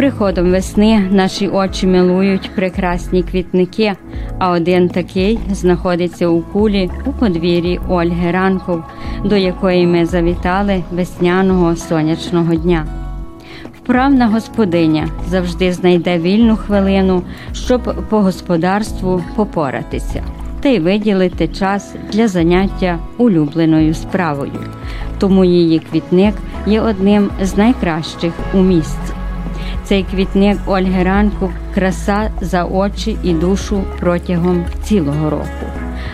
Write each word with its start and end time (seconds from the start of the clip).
приходом 0.00 0.50
весни 0.50 1.08
наші 1.10 1.48
очі 1.48 1.86
милують 1.86 2.50
прекрасні 2.54 3.22
квітники, 3.22 3.92
а 4.38 4.50
один 4.50 4.88
такий 4.88 5.38
знаходиться 5.50 6.28
у 6.28 6.40
кулі 6.40 6.90
у 7.06 7.12
подвір'ї 7.12 7.80
Ольги 7.88 8.30
Ранков, 8.30 8.82
до 9.24 9.36
якої 9.36 9.86
ми 9.86 10.06
завітали 10.06 10.82
весняного 10.92 11.76
сонячного 11.76 12.54
дня. 12.54 12.86
Вправна 13.76 14.26
господиня 14.28 15.08
завжди 15.28 15.72
знайде 15.72 16.18
вільну 16.18 16.56
хвилину, 16.56 17.22
щоб 17.52 18.06
по 18.08 18.20
господарству 18.20 19.22
попоратися 19.36 20.24
та 20.60 20.68
й 20.68 20.78
виділити 20.78 21.48
час 21.48 21.94
для 22.12 22.28
заняття 22.28 22.98
улюбленою 23.18 23.94
справою. 23.94 24.60
Тому 25.18 25.44
її 25.44 25.78
квітник 25.78 26.34
є 26.66 26.80
одним 26.80 27.30
з 27.42 27.56
найкращих 27.56 28.32
у 28.54 28.58
місті. 28.58 29.09
Цей 29.90 30.02
квітник 30.02 30.58
Ольги 30.66 31.02
Ранку 31.02 31.52
краса 31.74 32.30
за 32.40 32.64
очі 32.64 33.16
і 33.22 33.32
душу 33.32 33.84
протягом 34.00 34.64
цілого 34.82 35.30
року. 35.30 35.66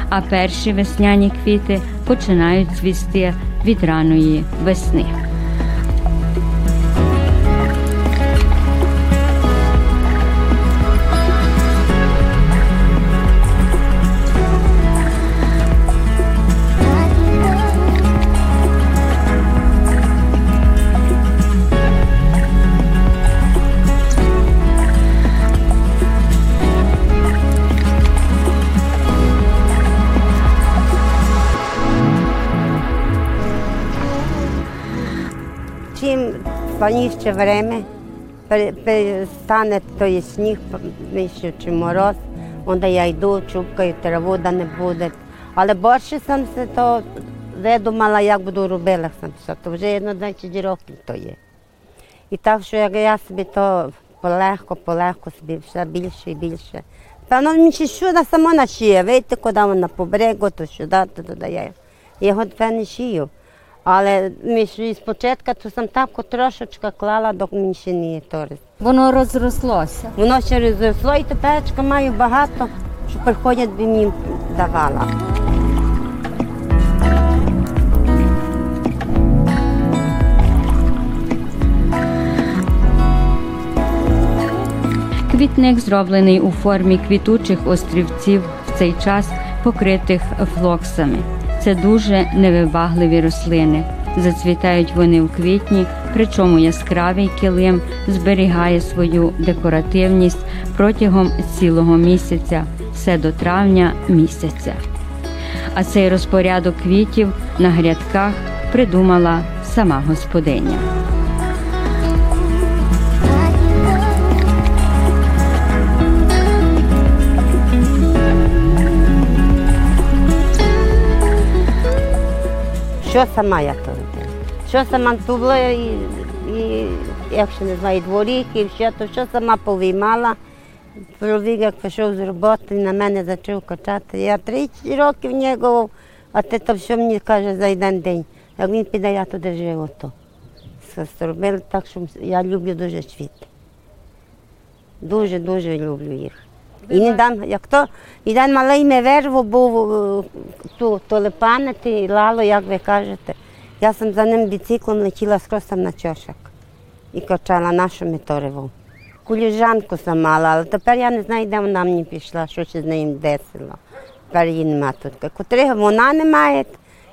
А 0.09 0.21
перші 0.21 0.73
весняні 0.73 1.33
квіти 1.45 1.81
починають 2.07 2.69
цвісти 2.81 3.35
від 3.65 3.85
раної 3.85 4.45
весни. 4.65 5.26
Паніще 36.87 37.33
время, 37.33 37.83
пере- 38.49 38.73
перестане 38.73 39.81
той 39.99 40.23
сніг, 40.23 40.59
нижче 41.13 41.53
чи 41.65 41.71
мороз, 41.71 42.17
онде 42.67 42.91
я 42.91 43.05
йду, 43.07 43.43
чупкаю 43.53 43.95
траву, 44.03 44.37
да 44.39 44.53
не 44.53 44.65
буде. 44.79 45.11
Але 45.55 45.75
більше 45.75 46.21
сам 46.27 46.47
се 46.55 46.67
то 46.67 47.03
видумала, 47.63 48.21
як 48.21 48.41
буду 48.41 48.69
робила 48.69 49.11
сам 49.21 49.31
все. 49.43 49.57
То 49.65 49.71
вже 49.71 49.97
одно 49.97 50.15
20 50.15 50.57
років 50.65 50.97
то 51.07 51.15
є. 51.15 51.35
І 52.31 52.37
так, 52.37 52.63
що 52.63 52.77
як 52.77 52.95
я 52.95 53.19
собі 53.19 53.45
то 53.45 53.93
полегко, 54.21 54.77
полегко 54.77 55.31
собі 55.41 55.61
все 55.69 55.85
більше 55.85 56.31
і 56.31 56.35
більше. 56.35 56.83
Певно, 57.29 57.51
мені 57.53 57.73
ще 57.73 57.87
сюди 57.87 58.25
сама 58.31 58.55
нашиє, 58.55 59.03
вийти, 59.03 59.37
куди 59.37 59.65
вона 59.65 59.89
по 59.89 60.05
берегу, 60.05 60.51
то 60.51 60.67
сюди, 60.67 61.05
то 61.17 61.23
туди. 61.23 61.49
Я 61.49 61.71
його 62.29 62.45
не 62.71 62.85
шию. 62.85 63.29
Але 63.89 64.31
ми 64.45 64.67
ж 64.67 64.89
із 64.89 64.99
початку 64.99 65.53
то 65.63 65.71
сам 65.71 65.89
так 65.89 66.09
трошечки 66.31 66.89
клала, 66.97 67.33
ще 67.75 67.93
не 67.93 68.21
торис. 68.21 68.59
Воно 68.81 69.13
розрослося. 69.13 70.11
Воно 70.17 70.41
ще 70.41 70.61
розросло 70.61 71.15
і 71.15 71.23
тепер 71.23 71.63
маю 71.83 72.13
багато, 72.13 72.69
що 73.11 73.19
приходять 73.25 73.71
би 73.71 73.87
мені 73.87 74.13
давала. 74.57 75.03
Квітник 85.31 85.79
зроблений 85.79 86.41
у 86.41 86.51
формі 86.51 87.01
квітучих 87.09 87.67
острівців 87.67 88.43
в 88.67 88.79
цей 88.79 88.95
час 89.05 89.29
покритих 89.63 90.23
флоксами. 90.55 91.19
Це 91.67 91.75
дуже 91.75 92.31
невибагливі 92.35 93.21
рослини. 93.21 93.85
Зацвітають 94.17 94.93
вони 94.97 95.23
в 95.23 95.33
квітні, 95.37 95.87
причому 96.15 96.59
яскравий 96.59 97.31
килим 97.41 97.81
зберігає 98.09 98.81
свою 98.81 99.33
декоративність 99.39 100.39
протягом 100.77 101.31
цілого 101.59 101.97
місяця, 101.97 102.65
все 102.95 103.19
до 103.19 103.33
травня 103.33 103.93
місяця. 104.09 104.75
А 105.75 105.85
цей 105.85 106.09
розпорядок 106.09 106.75
квітів 106.83 107.33
на 107.59 107.71
грядках 107.71 108.33
придумала 108.73 109.41
сама 109.65 110.03
господиня. 110.07 111.06
Що 123.17 123.27
сама 123.35 123.61
я 123.61 123.75
то 123.75 123.91
робила? 123.91 124.33
Що 124.69 124.85
сама 124.85 125.17
тубла 125.27 125.59
і, 125.59 125.91
і 126.57 126.89
як 127.33 127.51
ще 127.51 127.65
не 127.65 127.77
знаю, 127.77 128.01
дворіки, 128.01 128.61
і 128.61 128.65
все, 128.65 128.91
то 128.99 129.07
що 129.07 129.27
сама 129.33 129.57
повіймала. 129.57 130.35
Чоловік, 131.21 131.61
як 131.61 131.75
пішов 131.77 132.15
з 132.15 132.27
роботи, 132.27 132.75
на 132.75 132.93
мене 132.93 133.25
почав 133.25 133.63
качати. 133.63 134.19
Я 134.19 134.39
30 134.39 134.99
років 134.99 135.31
нього, 135.31 135.89
а 136.33 136.43
ти 136.43 136.59
то 136.59 136.75
все 136.75 136.97
мені 136.97 137.19
каже 137.19 137.57
за 137.57 137.73
один 137.73 138.01
день. 138.01 138.25
Як 138.59 138.71
він 138.71 138.85
піде, 138.85 139.13
я 139.13 139.25
туди 139.25 139.55
живу. 139.55 139.89
То. 140.01 140.13
Зробили 141.19 141.61
так, 141.71 141.87
що 141.87 142.01
я 142.21 142.43
люблю 142.43 142.75
дуже 142.75 143.03
квіти. 143.03 143.47
Дуже-дуже 145.01 145.79
люблю 145.79 146.13
їх. 146.13 146.46
І 146.89 147.01
не 147.01 147.13
дам, 147.13 147.45
як 147.45 147.67
то, 147.67 147.87
один 148.27 148.55
малий 148.55 148.85
ми 148.85 149.03
верву 149.03 149.43
був 149.43 149.93
е, 149.93 150.25
ту 150.79 151.01
толепанити, 151.09 152.09
лало, 152.11 152.43
як 152.43 152.65
ви 152.67 152.79
кажете. 152.79 153.35
Я 153.81 153.93
сам 153.93 154.13
за 154.13 154.25
ним 154.25 154.47
біциклом 154.47 154.99
летіла 154.99 155.39
скрозь 155.39 155.65
там 155.65 155.83
на 155.83 155.93
чошок 155.93 156.37
і 157.13 157.21
качала 157.21 157.73
нашу 157.73 158.07
метореву. 158.07 158.71
Куліжанку 159.25 159.97
сам 159.97 160.23
мала, 160.23 160.49
але 160.49 160.65
тепер 160.65 160.99
я 160.99 161.11
не 161.11 161.23
знаю, 161.23 161.47
де 161.47 161.61
вона 161.61 161.85
мені 161.85 162.05
пішла, 162.05 162.47
що 162.47 162.65
ще 162.65 162.83
з 162.83 162.85
нею 162.85 163.15
десило. 163.15 163.75
Тепер 164.29 164.47
її 164.49 164.65
нема 164.65 164.93
тут. 165.03 165.33
Котрих 165.37 165.77
вона 165.77 166.13
не 166.13 166.25
має, 166.25 166.65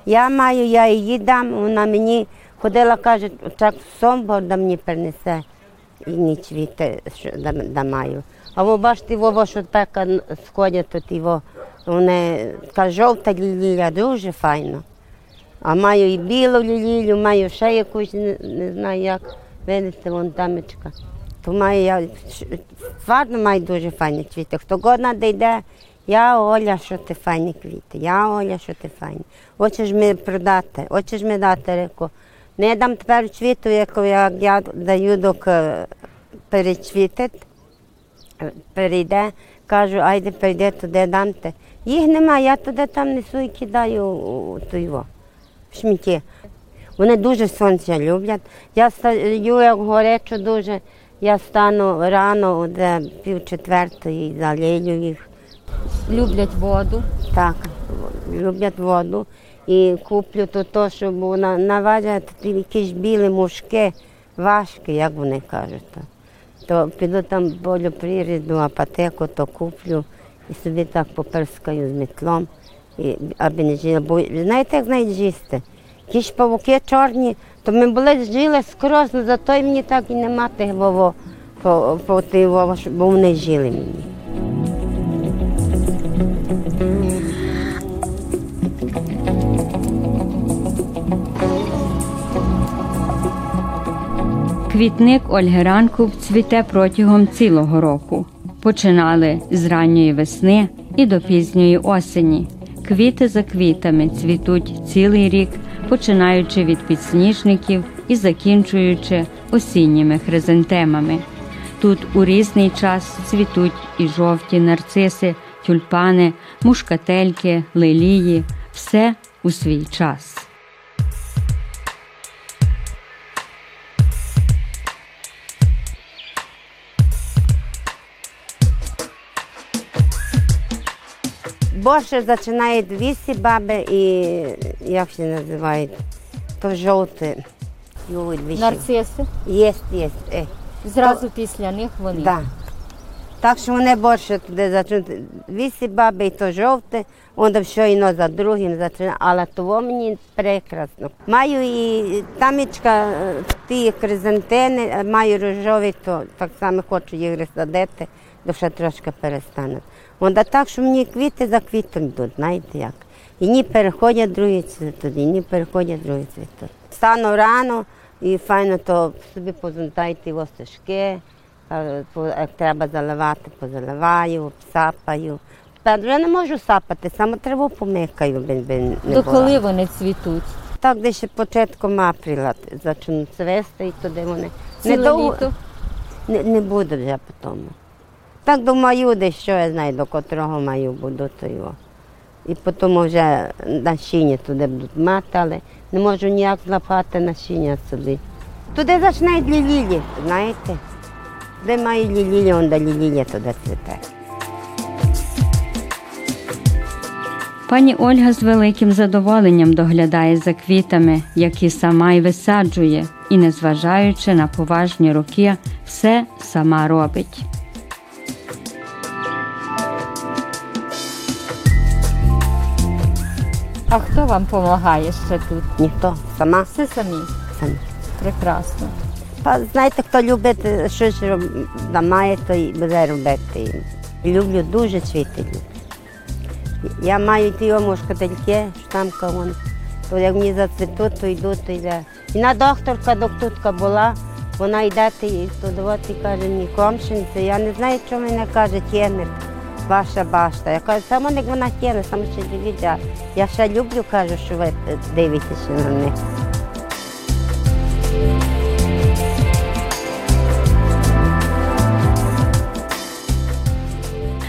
я 0.06 0.28
маю, 0.28 0.66
я 0.66 0.88
її 0.88 1.18
дам, 1.18 1.52
вона 1.52 1.86
мені 1.86 2.26
ходила, 2.58 2.96
каже, 2.96 3.28
так 3.56 3.74
сомбор 4.00 4.42
да 4.42 4.56
мені 4.56 4.76
принесе 4.76 5.42
і 6.06 6.10
ніч 6.10 6.52
віти, 6.52 7.02
що 7.16 7.30
да, 7.38 7.52
да 7.52 7.84
маю. 7.84 8.22
А 8.54 8.62
ви 8.62 8.76
бачите, 8.76 9.16
во, 9.16 9.46
що 9.46 9.62
така 9.62 10.06
сходять 10.46 10.88
тут 10.88 11.12
його, 11.12 11.42
вони 11.86 12.52
така 12.66 12.90
жовта 12.90 13.34
лілія, 13.34 13.90
дуже 13.90 14.32
файно. 14.32 14.82
А 15.62 15.74
маю 15.74 16.12
і 16.12 16.18
білу 16.18 16.62
лілію, 16.62 17.16
маю 17.16 17.50
ще 17.50 17.74
якусь, 17.74 18.12
не, 18.12 18.36
не 18.40 18.72
знаю 18.72 19.02
як, 19.02 19.36
видите, 19.66 20.10
вон 20.10 20.30
тамечка. 20.30 20.92
То 21.44 21.52
маю 21.52 21.82
я, 21.82 22.02
тварно 23.04 23.38
маю 23.38 23.60
дуже 23.60 23.90
файні 23.90 24.24
квіти. 24.24 24.58
Хто 24.58 24.76
годна 24.76 25.14
де 25.14 25.28
йде, 25.28 25.60
я 26.06 26.40
Оля, 26.40 26.78
що 26.78 26.98
ти 26.98 27.14
файні 27.14 27.54
квіти, 27.62 27.98
я 27.98 28.28
Оля, 28.28 28.58
що 28.58 28.74
ти 28.74 28.90
файні. 29.00 29.20
Хочеш 29.58 29.92
ми 29.92 30.14
продати, 30.14 30.86
хочеш 30.88 31.22
ми 31.22 31.38
дати 31.38 31.76
реку. 31.76 32.10
Не 32.58 32.76
дам 32.76 32.96
тепер 32.96 33.30
квіту, 33.30 33.68
яку 33.68 34.04
як 34.04 34.32
я 34.40 34.60
даю 34.74 35.16
доки 35.16 35.72
перечвітить, 36.48 37.42
перейде, 38.74 39.32
кажу, 39.66 39.96
айде 39.98 40.30
перейде 40.30 40.70
туди 40.70 41.06
дамте. 41.06 41.52
Їх 41.84 42.08
нема, 42.08 42.38
я 42.38 42.56
туди 42.56 42.86
там 42.86 43.14
несу 43.14 43.38
і 43.38 43.48
кидаю 43.48 44.60
ту 44.70 44.76
його, 44.76 45.06
в 45.70 45.76
смітті. 45.76 46.22
Вони 46.98 47.16
дуже 47.16 47.48
сонця 47.48 47.98
люблять. 47.98 48.40
Я 48.74 48.90
стаю, 48.90 49.36
як 49.62 49.78
горячу 49.78 50.38
дуже, 50.38 50.80
я 51.20 51.38
стану 51.38 52.10
рано, 52.10 52.66
де 52.66 53.00
пів 53.24 53.44
четвертої, 53.44 54.36
залию 54.40 55.02
їх. 55.02 55.28
Люблять 56.10 56.54
воду. 56.54 57.02
Так, 57.34 57.54
люблять 58.32 58.78
воду. 58.78 59.26
І 59.66 59.96
куплю 60.08 60.46
то, 60.46 60.64
то 60.64 60.88
щоб 60.88 61.14
вона 61.14 61.58
наважать 61.58 62.22
якісь 62.42 62.90
білі 62.90 63.28
мушки, 63.28 63.92
важкі, 64.36 64.94
як 64.94 65.12
вони 65.12 65.42
кажуть. 65.50 65.84
То, 66.66 66.90
піду 66.98 67.22
там 67.22 67.48
болю 67.64 67.90
приріду, 67.90 68.56
апотеку, 68.56 69.26
то 69.26 69.46
куплю 69.46 70.04
і 70.50 70.54
собі 70.64 70.84
так 70.84 71.06
поперскаю 71.14 71.88
з 71.88 71.92
метлом, 71.92 72.48
і, 72.98 73.14
аби 73.38 73.64
не 73.64 73.76
жила. 73.76 74.00
Бо 74.00 74.20
знаєте, 74.20 74.76
як 74.76 74.84
знають 74.84 75.12
жісти? 75.12 75.62
Ті 76.08 76.20
ж 76.20 76.34
павуки 76.34 76.80
чорні, 76.86 77.36
то 77.62 77.72
ми 77.72 77.90
були 77.90 78.24
жили 78.24 78.62
скрозь, 78.62 79.10
але 79.12 79.24
зато 79.24 79.54
й 79.54 79.62
мені 79.62 79.82
так 79.82 80.04
і 80.08 80.14
нема 80.14 80.48
тих 80.48 80.74
вово, 80.74 81.14
по, 81.62 81.98
по, 82.06 82.22
щоб- 82.76 82.92
бо 82.92 83.06
вони 83.06 83.34
жили 83.34 83.64
мені. 83.64 84.04
Квітник 94.74 95.22
Ольги 95.28 95.62
Ранков 95.62 96.12
цвіте 96.20 96.64
протягом 96.70 97.28
цілого 97.28 97.80
року. 97.80 98.26
Починали 98.62 99.40
з 99.50 99.66
ранньої 99.66 100.12
весни 100.12 100.68
і 100.96 101.06
до 101.06 101.20
пізньої 101.20 101.78
осені. 101.78 102.48
Квіти 102.88 103.28
за 103.28 103.42
квітами 103.42 104.08
цвітуть 104.08 104.72
цілий 104.88 105.28
рік, 105.28 105.48
починаючи 105.88 106.64
від 106.64 106.78
підсніжників 106.78 107.84
і 108.08 108.16
закінчуючи 108.16 109.26
осінніми 109.50 110.18
хризантемами. 110.18 111.18
Тут 111.80 111.98
у 112.14 112.24
різний 112.24 112.70
час 112.70 113.18
цвітуть 113.26 113.72
і 113.98 114.08
жовті 114.08 114.60
нарциси, 114.60 115.34
тюльпани, 115.66 116.32
мушкательки, 116.62 117.64
лилії, 117.74 118.44
все 118.72 119.14
у 119.42 119.50
свій 119.50 119.84
час. 119.84 120.53
Більше 131.84 132.22
починають 132.22 132.90
вісі 132.90 133.34
баби 133.34 133.84
і 133.90 134.00
як 134.80 135.10
ще 135.10 135.22
називають, 135.22 135.90
то 136.62 136.74
жовте. 136.74 137.44
Нарциси. 138.58 139.24
Є, 139.46 139.74
є. 139.92 140.10
Е. 140.32 140.46
Зразу 140.84 141.30
після 141.30 141.72
них 141.72 141.90
вони. 142.02 142.20
Да. 142.20 142.40
Так 143.40 143.58
що 143.58 143.72
вони 143.72 143.96
більше 143.96 144.38
туди 144.38 144.70
зачнуть. 144.70 145.06
Вісі 145.48 145.88
баби 145.88 146.26
і 146.26 146.30
то 146.30 146.52
жовте, 146.52 147.04
воно 147.36 147.64
щойно 147.64 148.14
за 148.14 148.28
другим 148.28 148.76
зачинає, 148.76 149.16
але 149.18 149.46
того 149.46 149.80
мені 149.80 150.18
прекрасно. 150.34 151.10
Маю 151.26 151.62
і 151.62 152.24
тамічка, 152.38 153.06
е, 153.06 153.34
ті 153.68 153.92
кризантени, 154.00 154.86
е, 154.86 155.04
маю 155.04 155.38
рожові, 155.38 155.94
то 156.04 156.22
так 156.38 156.50
само 156.60 156.82
хочу 156.88 157.16
їх 157.16 157.38
розсадити, 157.38 158.06
то 158.46 158.52
ще 158.52 158.70
трошки 158.70 159.12
перестануть. 159.20 159.82
Воно 160.20 160.44
так, 160.44 160.68
що 160.68 160.82
мені 160.82 161.04
квіти 161.04 161.46
за 161.46 161.60
квітом 161.60 162.04
йдуть, 162.04 162.32
знаєте 162.36 162.78
як. 162.78 162.92
І 163.40 163.48
ні 163.48 163.62
переходять 163.62 164.32
другі 164.32 164.62
цвітуть, 164.62 165.16
і 165.16 165.26
ні 165.26 165.42
переходять 165.42 166.02
другі 166.02 166.26
цвітуть. 166.34 166.70
Стану 166.92 167.36
рано 167.36 167.84
і 168.20 168.38
файно 168.38 168.78
то 168.78 169.12
собі 169.34 169.52
позунтайте 169.52 170.32
востежки, 170.32 171.20
Е, 171.72 172.04
Як 172.16 172.50
треба 172.56 172.88
заливати, 172.88 173.50
позаливаю, 173.58 174.52
сапаю. 174.72 175.38
Тепер 175.82 176.00
вже 176.00 176.18
не 176.18 176.28
можу 176.28 176.58
сапати, 176.58 177.10
саме 177.16 177.36
траву 177.36 177.68
помикаю, 177.68 178.40
би, 178.40 178.54
би 178.54 178.78
не 178.78 179.14
До 179.14 179.22
коли 179.22 179.58
вони 179.58 179.86
цвітуть? 179.98 180.42
Так 180.80 181.00
десь 181.00 181.16
ще 181.16 181.26
початком 181.26 182.00
апреля 182.00 182.54
почнуть 182.82 183.28
цвести 183.36 183.86
і 183.86 183.92
туди 184.02 184.22
вони. 184.22 184.50
Ціле 184.80 184.96
Недовго- 184.96 185.34
літо? 185.34 185.52
Не, 186.28 186.42
не 186.42 186.60
буду 186.60 186.96
вже 186.96 187.18
по 187.26 187.48
тому. 187.48 187.64
Так 188.44 188.64
думаю, 188.64 189.14
десь 189.14 189.34
що 189.34 189.52
я 189.52 189.70
знаю, 189.70 189.92
до 189.92 190.06
котрого 190.06 190.60
маю 190.60 190.92
буду 190.92 191.30
то 191.40 191.46
його. 191.46 191.74
І 192.46 192.54
потім 192.54 193.00
вже 193.00 193.50
насіння 193.66 194.36
туди 194.36 194.66
будуть 194.66 194.96
мати, 194.96 195.28
але 195.32 195.60
не 195.92 196.00
можу 196.00 196.28
ніяк 196.28 196.58
злапати 196.66 197.20
насіння 197.20 197.78
собі. 197.90 198.18
Туди 198.74 198.98
починають 198.98 199.48
лілії, 199.48 200.02
знаєте. 200.26 200.76
Де 201.66 201.78
має 201.78 202.04
лілії, 202.04 202.52
он 202.52 202.68
де 202.68 202.80
лілія 202.80 203.24
туди 203.24 203.54
цвіте. 203.64 203.98
Пані 207.68 207.94
Ольга 207.94 208.32
з 208.32 208.42
великим 208.42 208.92
задоволенням 208.92 209.72
доглядає 209.72 210.36
за 210.36 210.52
квітами, 210.52 211.22
які 211.34 211.70
сама 211.70 212.12
й 212.12 212.20
висаджує, 212.20 213.06
і, 213.30 213.36
незважаючи 213.36 214.34
на 214.34 214.46
поважні 214.46 215.12
роки, 215.12 215.56
все 215.84 216.26
сама 216.40 216.88
робить. 216.88 217.53
А 223.94 224.00
хто 224.00 224.26
вам 224.26 224.44
допомагає 224.44 225.12
ще 225.26 225.40
тут? 225.48 225.64
Ніхто, 225.78 226.16
сама, 226.38 226.62
Все 226.62 226.86
самі. 226.86 227.16
сама. 227.60 227.72
Прекрасно. 228.22 228.88
Знаєте, 229.72 230.02
хто 230.08 230.22
любить 230.22 230.64
е, 230.64 230.88
щось 230.88 231.22
має, 232.02 232.36
то 232.46 232.54
й 232.54 232.72
буде 232.72 233.06
робити. 233.06 233.82
Люблю 234.24 234.62
дуже 234.62 235.00
цвіти. 235.00 235.44
Я 237.02 237.18
маю 237.18 237.50
ті 237.50 237.72
мушкательки, 237.72 238.64
штамка 238.88 239.30
вон. 239.30 239.54
То 240.10 240.18
як 240.18 240.34
мені 240.34 240.54
зацвітуть, 240.54 241.20
то 241.20 241.26
йду, 241.26 241.54
то 241.66 241.72
йде. 241.72 242.00
І 242.34 242.38
на 242.38 242.54
докторка, 242.54 243.14
доктутка 243.14 243.72
була, 243.72 244.14
вона 244.58 244.82
йде 244.82 245.10
і 245.22 245.48
студувати 245.58 246.14
каже, 246.22 246.48
ні, 246.48 246.68
комшинці. 246.76 247.40
Я 247.40 247.58
не 247.58 247.72
знаю, 247.72 248.00
що 248.06 248.18
мене 248.18 248.46
каже, 248.54 248.80
тєне 248.90 249.26
ваша 249.88 250.24
башта. 250.24 250.70
Я 250.70 250.80
кажу, 250.80 251.04
саме 251.08 251.32
як 251.32 251.46
вона 251.46 251.70
тєне, 251.80 252.04
саме 252.04 252.24
ще 252.26 252.42
дивіться. 252.42 252.96
Я 253.36 253.46
ще 253.46 253.68
люблю, 253.68 254.04
кажу, 254.10 254.34
що 254.46 254.56
ви 254.56 254.72
дивитеся 255.14 255.70
на 255.70 255.90
них. 255.90 256.12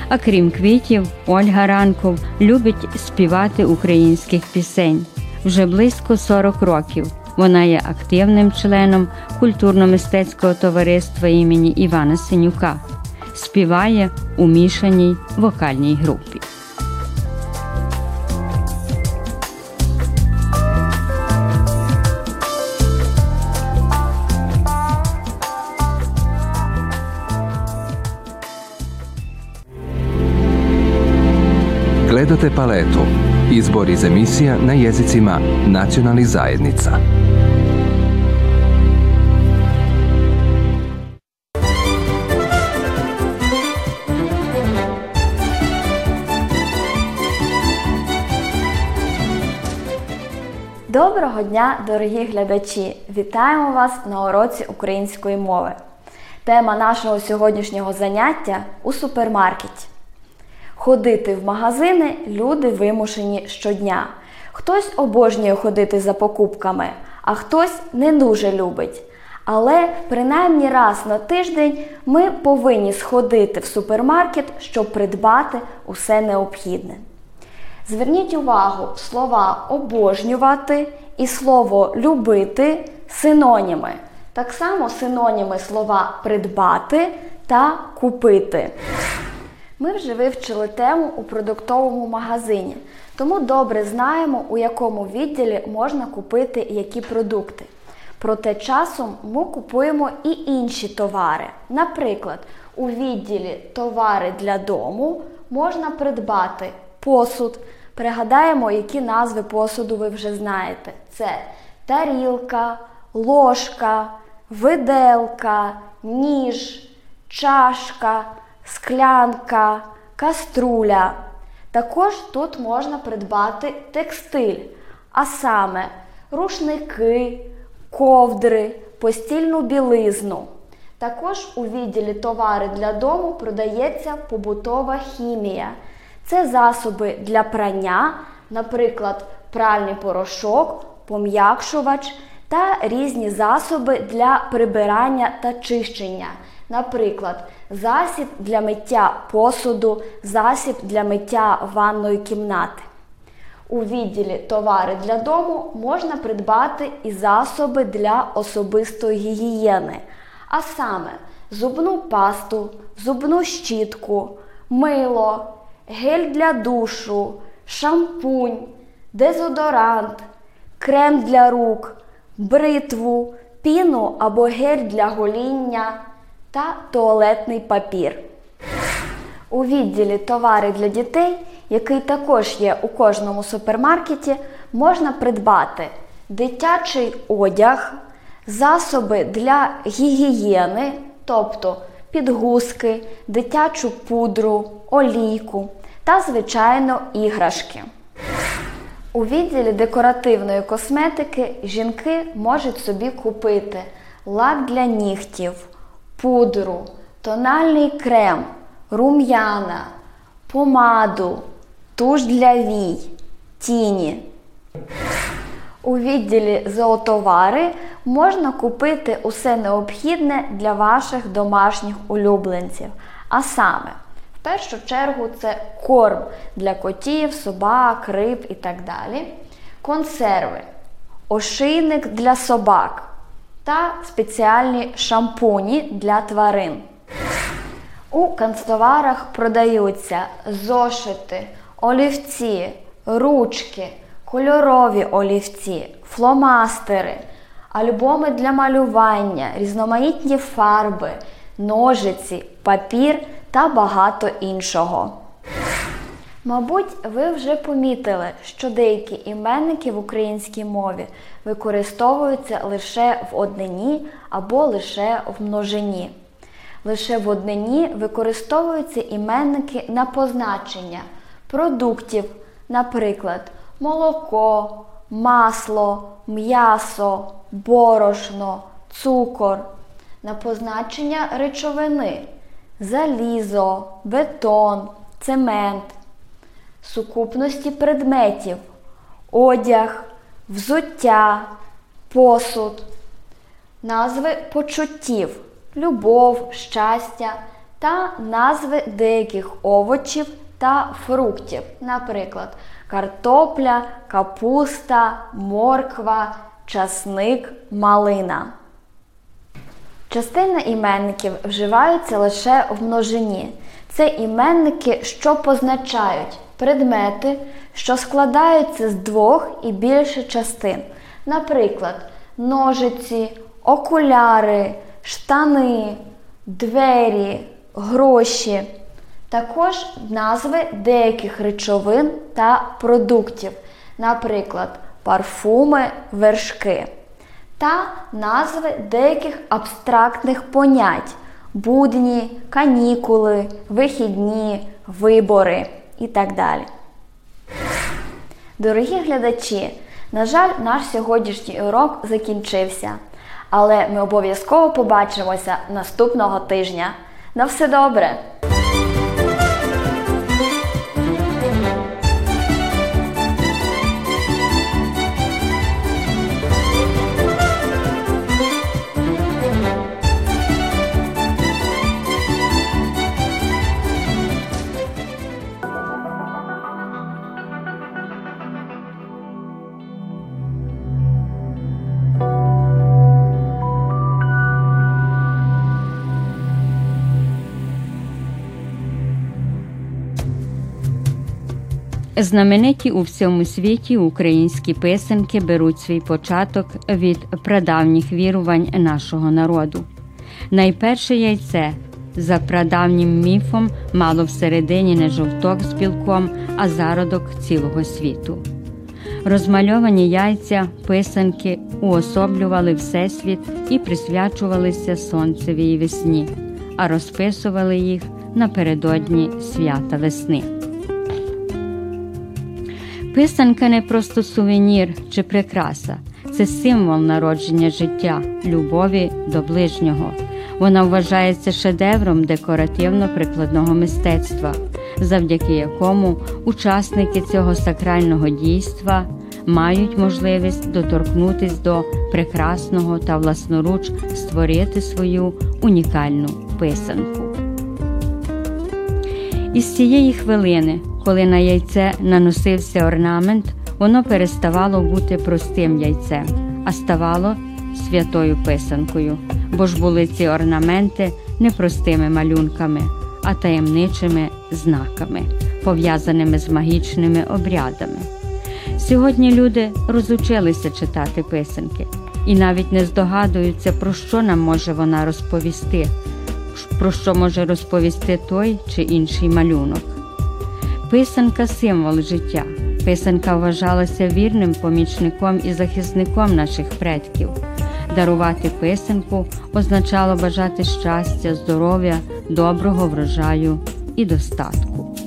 А 0.10 0.18
крім 0.18 0.52
квітів, 0.52 1.08
Ольга 1.28 1.68
Ранков 1.68 2.20
любить 2.42 2.88
співати 2.96 3.66
українських 3.66 4.44
пісень. 4.54 5.06
Вже 5.46 5.66
близько 5.66 6.18
40 6.18 6.62
років. 6.62 7.08
Вона 7.38 7.64
є 7.64 7.82
активним 7.84 8.52
членом 8.52 9.08
культурно-мистецького 9.40 10.60
товариства 10.62 11.28
імені 11.28 11.70
Івана 11.70 12.18
Синюка. 12.18 12.76
Співає 13.36 14.10
у 14.38 14.48
мішаній 14.48 15.16
вокальній 15.38 15.96
групі. 15.96 16.42
Gledate 32.10 32.50
paletu. 32.56 33.06
Izbor 33.52 33.90
iz 33.90 34.04
emisija 34.04 34.58
na 34.58 34.74
jezicima 34.74 35.40
nacionalnih 35.68 36.28
zajednica. 36.28 37.00
Доброго 50.96 51.44
дня, 51.44 51.80
дорогі 51.88 52.26
глядачі! 52.26 52.98
Вітаємо 53.18 53.72
вас 53.72 53.92
на 54.06 54.30
уроці 54.30 54.66
української 54.66 55.38
мови. 55.38 55.72
Тема 56.44 56.78
нашого 56.78 57.20
сьогоднішнього 57.20 57.94
заняття 57.94 58.64
у 58.84 58.94
супермаркеті. 58.94 59.88
Ходити 60.76 61.36
в 61.36 61.44
магазини 61.44 62.16
люди 62.28 62.70
вимушені 62.70 63.48
щодня. 63.48 64.08
Хтось 64.52 64.94
обожнює 64.98 65.56
ходити 65.56 66.00
за 66.00 66.14
покупками, 66.14 66.90
а 67.22 67.34
хтось 67.34 67.80
не 67.94 68.12
дуже 68.12 68.52
любить. 68.52 69.02
Але 69.46 69.90
принаймні 70.10 70.70
раз 70.70 71.06
на 71.06 71.18
тиждень 71.18 71.78
ми 72.06 72.32
повинні 72.32 72.94
сходити 72.94 73.60
в 73.60 73.66
супермаркет, 73.66 74.46
щоб 74.60 74.92
придбати 74.94 75.58
усе 75.86 76.22
необхідне. 76.22 76.96
Зверніть 77.90 78.34
увагу, 78.34 78.88
слова 78.96 79.66
обожнювати 79.70 80.88
і 81.18 81.28
слово 81.28 81.94
любити 81.96 82.90
синоніми. 83.08 83.94
Так 84.34 84.52
само 84.52 84.90
синоніми 84.90 85.60
слова 85.60 86.20
придбати 86.24 87.08
та 87.48 87.78
купити. 88.00 88.72
Ми 89.80 89.94
вже 89.94 90.14
вивчили 90.14 90.68
тему 90.68 91.12
у 91.16 91.24
продуктовому 91.24 92.08
магазині, 92.08 92.78
тому 93.18 93.40
добре 93.40 93.84
знаємо, 93.84 94.46
у 94.50 94.58
якому 94.58 95.04
відділі 95.04 95.64
можна 95.68 96.06
купити 96.06 96.68
які 96.70 97.02
продукти. 97.02 97.66
Проте 98.18 98.56
часом 98.56 99.16
ми 99.24 99.46
купуємо 99.46 100.10
і 100.24 100.30
інші 100.32 100.88
товари. 100.88 101.46
Наприклад, 101.70 102.40
у 102.76 102.88
відділі 102.90 103.60
товари 103.74 104.34
для 104.40 104.58
дому 104.58 105.22
можна 105.50 105.92
придбати 105.92 106.70
посуд. 107.06 107.60
Пригадаємо, 107.94 108.72
які 108.72 109.02
назви 109.02 109.44
посуду 109.44 109.96
ви 109.96 110.10
вже 110.10 110.36
знаєте. 110.36 110.94
Це 111.10 111.30
тарілка, 111.86 112.80
ложка, 113.14 114.12
виделка, 114.50 115.74
ніж, 116.04 116.90
чашка, 117.28 118.26
склянка, 118.66 119.84
каструля. 120.16 121.14
Також 121.72 122.16
тут 122.34 122.60
можна 122.60 122.98
придбати 122.98 123.74
текстиль, 123.92 124.60
а 125.12 125.26
саме 125.26 125.88
рушники, 126.32 127.46
ковдри, 127.90 128.76
постільну 129.00 129.62
білизну. 129.62 130.48
Також 130.98 131.48
у 131.56 131.66
відділі 131.66 132.14
товари 132.14 132.68
для 132.76 132.94
дому 132.94 133.34
продається 133.34 134.16
побутова 134.30 134.98
хімія. 134.98 135.72
Це 136.28 136.48
засоби 136.48 137.16
для 137.22 137.44
прання, 137.44 138.14
наприклад, 138.50 139.26
пральний 139.52 139.96
порошок, 139.96 140.86
пом'якшувач 141.06 142.14
та 142.48 142.78
різні 142.82 143.30
засоби 143.30 144.00
для 144.00 144.46
прибирання 144.52 145.32
та 145.42 145.54
чищення. 145.54 146.28
Наприклад, 146.70 147.44
засіб 147.70 148.28
для 148.40 148.62
миття 148.62 149.14
посуду, 149.32 150.02
засіб 150.24 150.76
для 150.84 151.04
миття 151.04 151.70
ванної 151.74 152.18
кімнати. 152.18 152.82
У 153.70 153.84
відділі 153.84 154.38
товари 154.38 154.98
для 155.04 155.18
дому 155.18 155.72
можна 155.76 156.18
придбати 156.18 156.92
і 157.04 157.12
засоби 157.12 157.84
для 157.84 158.28
особистої 158.36 159.18
гігієни, 159.18 160.00
а 160.48 160.62
саме 160.62 161.12
зубну 161.52 161.98
пасту, 161.98 162.70
зубну 162.98 163.44
щітку, 163.44 164.30
мило, 164.70 165.55
гель 165.88 166.30
для 166.32 166.54
душу, 166.54 167.42
шампунь, 167.66 168.68
дезодорант, 169.14 170.24
крем 170.78 171.22
для 171.22 171.50
рук, 171.50 171.96
бритву, 172.38 173.34
піну 173.62 174.16
або 174.20 174.44
гель 174.44 174.84
для 174.84 175.08
гоління 175.08 176.02
та 176.52 176.76
туалетний 176.92 177.60
папір. 177.60 178.20
У 179.50 179.66
відділі 179.66 180.18
товари 180.18 180.72
для 180.72 180.88
дітей, 180.88 181.38
який 181.70 182.00
також 182.00 182.56
є 182.60 182.78
у 182.82 182.88
кожному 182.88 183.44
супермаркеті, 183.44 184.36
можна 184.74 185.12
придбати 185.12 185.88
дитячий 186.30 187.16
одяг, 187.28 187.94
засоби 188.48 189.24
для 189.24 189.70
гігієни, 189.88 190.94
тобто 191.26 191.78
підгузки, 192.16 193.02
дитячу 193.28 193.90
пудру, 193.90 194.72
олійку 194.92 195.70
та, 196.04 196.22
звичайно, 196.22 197.02
іграшки. 197.14 197.84
У 199.14 199.26
відділі 199.26 199.72
декоративної 199.72 200.62
косметики 200.62 201.56
жінки 201.64 202.26
можуть 202.36 202.78
собі 202.78 203.10
купити 203.10 203.80
лак 204.26 204.66
для 204.66 204.86
нігтів, 204.86 205.54
пудру, 206.22 206.86
тональний 207.22 207.90
крем, 207.90 208.46
рум'яна, 208.92 209.88
помаду, 210.52 211.40
туш 211.96 212.24
для 212.24 212.56
вій, 212.56 212.96
тіні. 213.60 214.24
У 215.84 215.98
відділі 215.98 216.68
зоотовари 216.76 217.72
можна 218.06 218.52
купити 218.52 219.18
усе 219.24 219.58
необхідне 219.58 220.50
для 220.52 220.74
ваших 220.74 221.28
домашніх 221.28 221.96
улюбленців. 222.08 222.88
А 223.30 223.42
саме, 223.44 223.92
в 224.36 224.44
першу 224.44 224.86
чергу, 224.86 225.28
це 225.42 225.62
корм 225.84 226.20
для 226.56 226.74
котів, 226.74 227.34
собак, 227.34 228.10
риб 228.10 228.46
і 228.50 228.54
так 228.54 228.76
далі, 228.84 229.28
консерви, 229.82 230.62
ошийник 231.30 232.08
для 232.08 232.36
собак 232.36 233.04
та 233.64 233.94
спеціальні 234.08 234.94
шампуні 234.96 235.82
для 235.82 236.22
тварин. 236.22 236.82
У 238.12 238.28
канцтоварах 238.28 239.26
продаються 239.32 240.20
зошити, 240.48 241.48
олівці, 241.82 242.70
ручки, 243.06 243.88
кольорові 244.26 245.04
олівці, 245.12 245.96
фломастери, 246.10 247.18
альбоми 247.76 248.30
для 248.30 248.52
малювання, 248.52 249.52
різноманітні 249.58 250.38
фарби, 250.38 251.12
ножиці, 251.58 252.44
папір 252.64 253.20
та 253.52 253.68
багато 253.68 254.30
іншого. 254.40 255.18
Мабуть, 256.46 257.06
ви 257.14 257.32
вже 257.32 257.56
помітили, 257.56 258.30
що 258.44 258.70
деякі 258.70 259.22
іменники 259.26 259.92
в 259.92 259.98
українській 259.98 260.66
мові 260.66 261.06
використовуються 261.46 262.62
лише 262.64 263.26
в 263.32 263.36
однині 263.38 264.06
або 264.30 264.66
лише 264.66 265.22
в 265.38 265.44
множині. 265.44 266.10
Лише 266.86 267.18
в 267.18 267.30
однині 267.30 267.88
використовуються 267.88 269.02
іменники 269.02 269.86
на 269.88 270.06
позначення 270.06 271.00
продуктів, 271.48 272.24
наприклад, 272.70 273.42
молоко, 273.80 274.86
масло, 275.10 276.10
м'ясо, 276.28 277.32
борошно, 277.52 278.64
цукор, 278.92 279.60
на 280.24 280.34
позначення 280.34 281.30
речовини, 281.38 282.28
залізо, 282.80 283.88
бетон, 284.04 284.90
цемент, 285.20 285.84
сукупності 286.82 287.72
предметів, 287.72 288.58
одяг, 289.32 290.04
взуття, 290.50 291.42
посуд, 292.14 292.84
назви 293.84 294.38
почуттів, 294.54 295.40
любов, 295.76 296.50
щастя 296.52 297.34
та 297.80 298.12
назви 298.20 298.84
деяких 298.88 299.52
овочів 299.62 300.28
та 300.58 300.96
фруктів, 301.06 301.62
наприклад, 301.82 302.58
картопля, 302.88 303.82
капуста, 304.08 305.20
морква, 305.34 306.36
часник, 306.66 307.54
малина. 307.72 308.46
Частина 310.10 310.60
іменників 310.60 311.34
вживаються 311.44 312.18
лише 312.18 312.66
в 312.70 312.84
множині. 312.84 313.54
Це 313.90 314.08
іменники, 314.08 315.04
що 315.04 315.36
позначають 315.36 316.40
предмети, 316.58 317.40
що 317.74 317.98
складаються 317.98 318.90
з 318.90 318.96
двох 318.96 319.52
і 319.64 319.72
більше 319.72 320.24
частин. 320.24 320.82
Наприклад, 321.26 321.96
ножиці, 322.38 323.38
окуляри, 323.64 324.76
штани, 325.02 325.98
двері, 326.46 327.48
гроші. 327.74 328.62
Також 329.30 329.76
назви 330.10 330.58
деяких 330.74 331.40
речовин 331.40 332.12
та 332.34 332.66
продуктів, 332.82 333.52
наприклад, 333.98 334.80
парфуми, 335.04 335.88
вершки. 336.12 336.88
Та 337.58 337.88
назви 338.14 338.70
деяких 338.92 339.40
абстрактних 339.50 340.44
понять 340.44 341.16
будні, 341.54 342.42
канікули, 342.50 343.46
вихідні, 343.70 344.68
вибори 344.88 345.68
і 346.00 346.08
так 346.08 346.34
далі. 346.34 346.62
Дорогі 348.60 349.00
глядачі, 349.00 349.80
на 350.12 350.26
жаль, 350.26 350.50
наш 350.64 350.84
сьогоднішній 350.86 351.62
урок 351.62 352.00
закінчився. 352.04 352.92
Але 353.50 353.88
ми 353.88 354.02
обов'язково 354.02 354.72
побачимося 354.72 355.58
наступного 355.70 356.40
тижня. 356.40 356.94
На 357.36 357.46
все 357.46 357.68
добре! 357.68 358.20
Знамениті 392.18 392.92
у 392.92 393.02
всьому 393.02 393.46
світі 393.46 393.98
українські 393.98 394.74
писанки 394.74 395.40
беруть 395.40 395.80
свій 395.80 396.00
початок 396.00 396.68
від 396.90 397.20
прадавніх 397.44 398.12
вірувань 398.12 398.68
нашого 398.78 399.32
народу. 399.32 399.84
Найперше 400.52 401.16
яйце 401.16 401.74
за 402.16 402.38
прадавнім 402.38 403.22
міфом 403.22 403.70
мало 403.94 404.24
всередині 404.24 404.96
не 404.96 405.10
жовток 405.10 405.62
з 405.62 405.74
білком, 405.74 406.30
а 406.58 406.70
зародок 406.70 407.24
цілого 407.40 407.84
світу. 407.84 408.38
Розмальовані 409.26 410.10
яйця, 410.10 410.68
писанки 410.88 411.60
уособлювали 411.82 412.74
Всесвіт 412.74 413.40
і 413.70 413.80
присвячувалися 413.80 414.96
сонцевій 414.96 415.78
весні, 415.78 416.28
а 416.78 416.88
розписували 416.88 417.78
їх 417.78 418.02
напередодні 418.36 419.30
свята 419.42 419.98
весни. 419.98 420.55
Писанка 423.16 423.70
не 423.70 423.82
просто 423.82 424.24
сувенір 424.24 424.90
чи 425.10 425.24
прикраса, 425.24 425.98
це 426.34 426.46
символ 426.46 427.02
народження 427.02 427.70
життя, 427.70 428.22
любові 428.46 429.12
до 429.28 429.42
ближнього. 429.42 430.12
Вона 430.60 430.84
вважається 430.84 431.52
шедевром 431.52 432.24
декоративно-прикладного 432.24 433.74
мистецтва, 433.74 434.56
завдяки 434.98 435.54
якому 435.54 436.18
учасники 436.46 437.22
цього 437.22 437.56
сакрального 437.56 438.30
дійства 438.30 439.06
мають 439.46 439.98
можливість 439.98 440.72
доторкнутись 440.72 441.60
до 441.60 441.84
прекрасного 442.12 443.00
та 443.00 443.18
власноруч 443.18 443.92
створити 444.16 444.82
свою 444.82 445.34
унікальну 445.62 446.28
писанку. 446.60 447.25
Із 449.56 449.76
цієї 449.76 450.14
хвилини, 450.14 450.80
коли 451.06 451.26
на 451.26 451.38
яйце 451.38 451.94
наносився 452.00 452.88
орнамент, 452.88 453.46
воно 453.80 454.04
переставало 454.04 454.82
бути 454.82 455.18
простим 455.18 455.82
яйцем, 455.82 456.26
а 456.66 456.72
ставало 456.72 457.36
святою 457.90 458.38
писанкою, 458.46 459.18
бо 459.54 459.68
ж 459.68 459.80
були 459.80 460.08
ці 460.08 460.28
орнаменти 460.28 461.12
не 461.40 461.52
простими 461.52 462.10
малюнками, 462.10 462.82
а 463.24 463.34
таємничими 463.34 464.30
знаками, 464.52 465.22
пов'язаними 465.64 466.40
з 466.40 466.50
магічними 466.50 467.24
обрядами. 467.24 468.00
Сьогодні 468.78 469.32
люди 469.32 469.70
розучилися 469.88 470.70
читати 470.70 471.24
писанки 471.24 471.88
і 472.28 472.36
навіть 472.36 472.72
не 472.72 472.86
здогадуються, 472.86 473.72
про 473.72 473.94
що 473.94 474.22
нам 474.22 474.40
може 474.40 474.74
вона 474.74 475.06
розповісти, 475.06 475.88
про 476.80 476.92
що 476.92 477.16
може 477.16 477.46
розповісти 477.46 478.20
той 478.30 478.60
чи 478.76 478.82
інший 478.82 479.30
малюнок. 479.30 479.82
Писанка 480.92 481.48
символ 481.48 482.02
життя. 482.02 482.44
Писанка 482.86 483.36
вважалася 483.36 484.08
вірним 484.08 484.54
помічником 484.54 485.42
і 485.44 485.54
захисником 485.54 486.36
наших 486.36 486.70
предків. 486.70 487.30
Дарувати 487.96 488.52
писанку 488.60 489.26
означало 489.54 490.16
бажати 490.16 490.64
щастя, 490.64 491.36
здоров'я, 491.36 491.98
доброго 492.30 492.88
врожаю 492.88 493.60
і 493.96 494.06
достатку. 494.06 494.98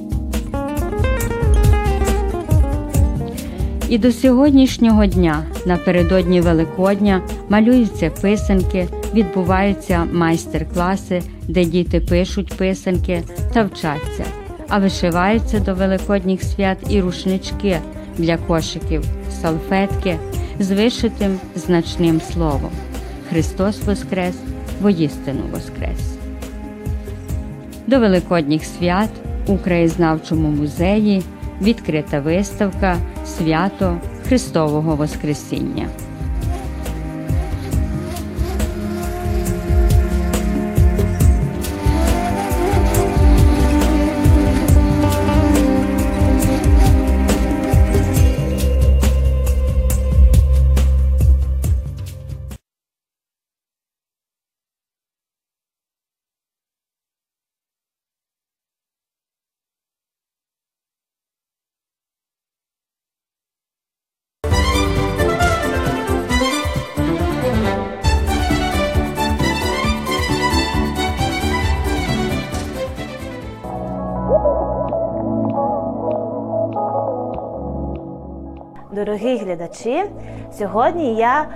І 3.89 3.99
до 3.99 4.13
сьогоднішнього 4.13 5.07
дня, 5.07 5.43
напередодні 5.67 6.41
Великодня, 6.41 7.23
малюються 7.49 8.11
писанки, 8.11 8.89
відбуваються 9.15 10.07
майстер-класи, 10.13 11.23
де 11.49 11.65
діти 11.65 12.01
пишуть 12.01 12.55
писанки 12.57 13.23
та 13.55 13.63
вчаться, 13.63 14.25
а 14.69 14.79
вишиваються 14.79 15.61
до 15.61 15.75
великодніх 15.75 16.43
свят 16.43 16.79
і 16.89 17.01
рушнички 17.01 17.79
для 18.19 18.37
кошиків, 18.37 19.05
салфетки 19.43 20.19
з 20.59 20.71
вишитим 20.71 21.39
значним 21.55 22.21
словом. 22.21 22.71
Христос 23.31 23.83
Воскрес, 23.83 24.35
воістину 24.81 25.43
Воскрес! 25.53 26.19
До 27.87 28.01
Великодніх 28.01 28.65
свят 28.65 29.11
у 29.47 29.59
краєзнавчому 29.59 30.49
музеї 30.49 31.23
відкрита 31.63 32.21
виставка 32.21 32.97
Свято 33.27 34.01
Христового 34.29 34.97
Воскресіння. 34.97 35.89
Дорогі 79.09 79.37
глядачі, 79.37 80.05
сьогодні 80.59 81.15
я 81.15 81.47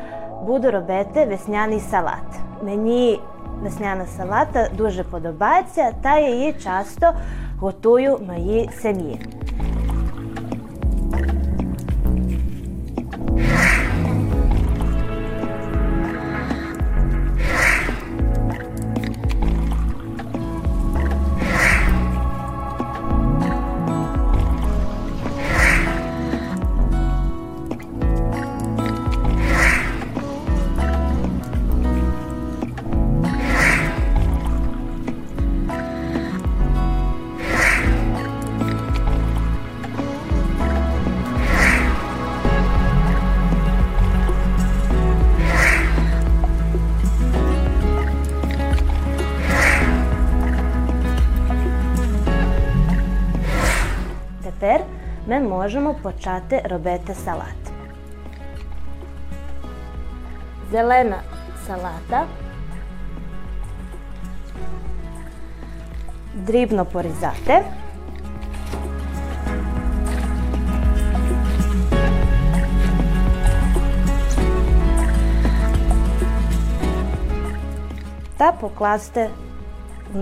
буду 0.46 0.70
робити 0.70 1.24
весняний 1.24 1.80
салат. 1.80 2.40
Мені 2.62 3.20
весняна 3.62 4.06
салата 4.06 4.68
дуже 4.76 5.04
подобається, 5.04 5.92
та 6.02 6.18
її 6.18 6.52
часто 6.52 7.12
готую 7.58 8.18
моїй 8.26 8.70
сім'ї. 8.82 9.20
ми 55.61 55.61
можемо 55.61 55.93
почати 55.93 56.59
робити 56.69 57.13
салат. 57.13 57.71
Зелена 60.71 61.21
салата. 61.67 62.25
Дрібно 66.33 66.85
порізати. 66.85 67.65
Та 78.37 78.51
покласти 78.51 79.29
в 80.13 80.17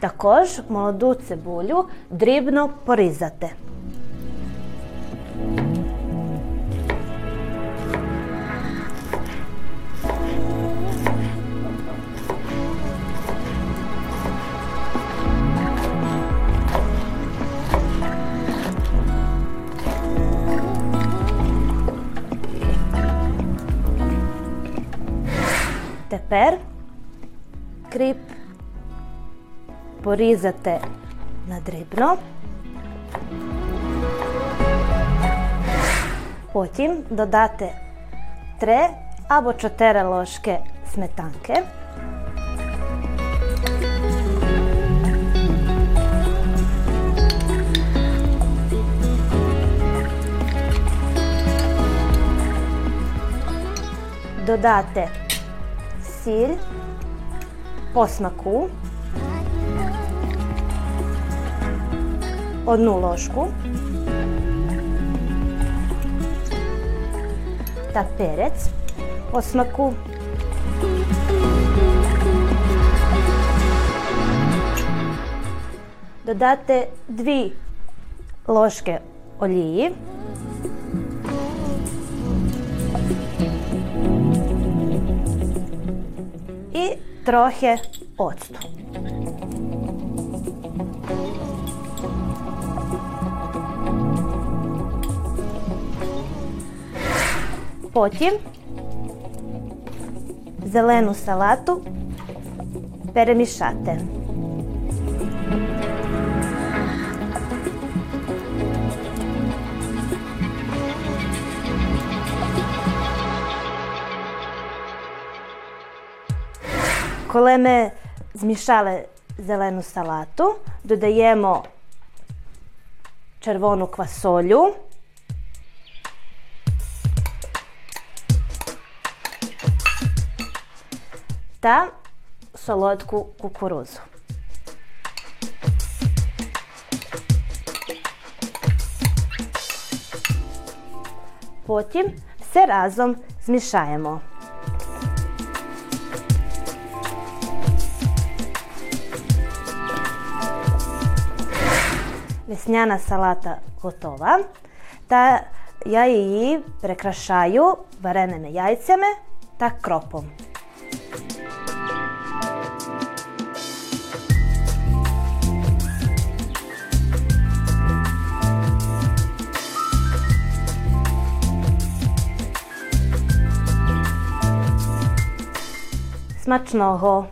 Також 0.00 0.60
молоду 0.68 1.14
цибулю 1.14 1.84
дрібно 2.10 2.70
порізати. 2.84 3.50
Тепер 26.08 26.58
кріп 27.92 28.16
порізати 30.08 30.80
на 31.48 31.60
дрібно. 31.60 32.16
Потім 36.52 36.96
додати 37.10 37.72
3 38.58 38.78
або 39.28 39.52
4 39.52 40.02
ложки 40.02 40.58
сметанки. 40.94 41.62
Додати 54.46 55.08
сіль 56.24 56.54
по 57.92 58.06
смаку. 58.06 58.68
Одну 62.68 63.00
ложку. 63.00 63.48
Та 67.92 68.04
перець 68.16 68.68
по 69.30 69.42
смаку. 69.42 69.94
Додати 76.26 76.88
2 77.08 77.44
ложки 78.46 78.98
олії. 79.38 79.94
І 86.72 86.96
трохи 87.24 87.76
оцту. 88.16 88.77
Потім 97.98 98.38
зелену 100.66 101.14
салату 101.14 101.82
перемішати. 103.12 104.00
Коли 117.26 117.58
ми 117.58 117.90
змішали 118.34 119.04
зелену 119.38 119.82
салату, 119.82 120.54
додаємо 120.84 121.64
червону 123.40 123.86
квасолю. 123.86 124.74
Та 131.68 131.88
солодку 132.54 133.24
кукурузу. 133.40 134.00
Потім 141.66 142.12
все 142.40 142.66
разом 142.66 143.16
змішаємо. 143.44 144.20
Весняна 152.46 152.98
салата 152.98 153.58
готова. 153.80 154.44
Та 155.08 155.42
я 155.86 156.06
її 156.06 156.58
прикрашаю 156.80 157.76
вареними 158.00 158.50
яйцями 158.50 159.06
та 159.58 159.70
кропом. 159.70 160.30
Smacznego! 176.48 177.26